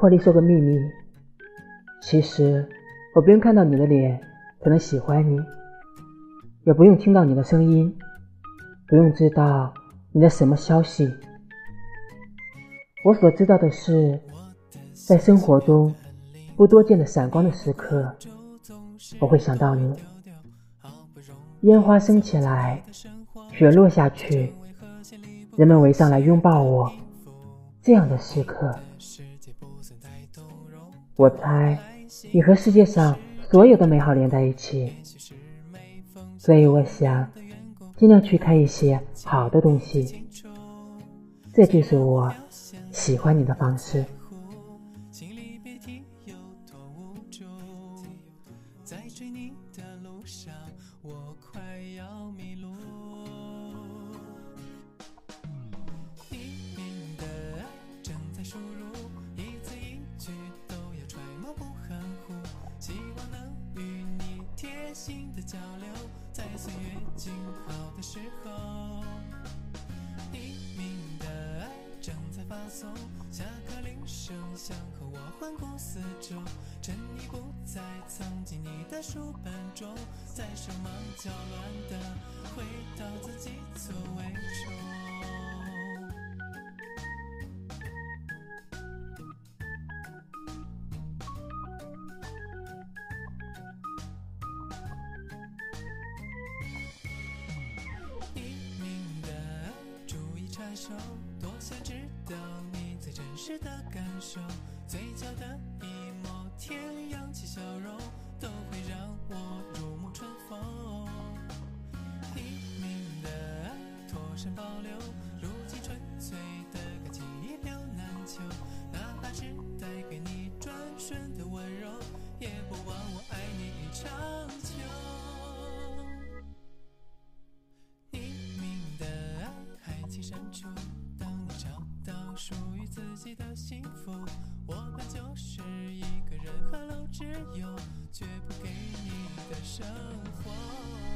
[0.00, 0.80] 破例说个秘密，
[2.00, 2.66] 其实
[3.14, 4.18] 我不用看到你的脸，
[4.58, 5.36] 可能喜欢你；
[6.64, 7.94] 也不用听到你的声音，
[8.88, 9.74] 不用知道
[10.10, 11.14] 你的什么消息。
[13.04, 14.18] 我所知道的是，
[15.06, 15.94] 在生活中
[16.56, 18.10] 不多见的闪光的时刻，
[19.18, 19.94] 我会想到你。
[21.60, 22.82] 烟花升起来，
[23.52, 24.50] 雪落下去，
[25.58, 26.90] 人们围上来拥抱我。
[27.82, 28.74] 这样的时刻，
[31.20, 31.78] 我猜
[32.32, 34.90] 你和世界上所有的美好连在一起，
[36.38, 37.30] 所以我想
[37.98, 40.26] 尽量去看一些好的东西。
[41.52, 42.32] 这就是我
[42.90, 44.02] 喜欢你的方式。
[48.82, 50.54] 在追你的路上
[51.02, 51.60] 我快
[51.98, 52.89] 要迷路。
[64.90, 65.88] 你贴心的交流，
[66.32, 67.32] 在岁月静
[67.64, 69.04] 好的时候。
[70.32, 71.26] 匿名的
[71.60, 72.92] 爱正在发送，
[73.30, 76.42] 下课铃声响后，我环顾四周。
[76.82, 79.94] 趁你不在，藏进你的书本中，
[80.34, 81.96] 在手忙脚乱的
[82.56, 82.64] 回
[82.98, 84.89] 到自己座位中。
[100.70, 100.90] 感受，
[101.40, 101.94] 多想知
[102.26, 102.36] 道
[102.70, 104.40] 你最真实的感受，
[104.86, 106.46] 嘴角的一抹。
[106.56, 107.98] 天扬起笑容，
[108.38, 108.96] 都会让
[109.28, 111.08] 我如沐春风。
[112.36, 112.42] 黎
[112.80, 113.28] 明的
[113.64, 113.72] 爱，
[114.08, 114.92] 妥善保留，
[115.42, 116.38] 如今纯粹
[116.72, 118.40] 的感情一表难求。
[131.18, 131.68] 当你找
[132.04, 134.12] 到属于自己的幸福，
[134.66, 135.62] 我本就是
[135.92, 136.02] 一。
[137.12, 137.24] 只
[137.54, 137.66] 有
[138.12, 138.70] 却不给
[139.04, 139.10] 你
[139.50, 139.84] 的生
[140.42, 141.09] 活。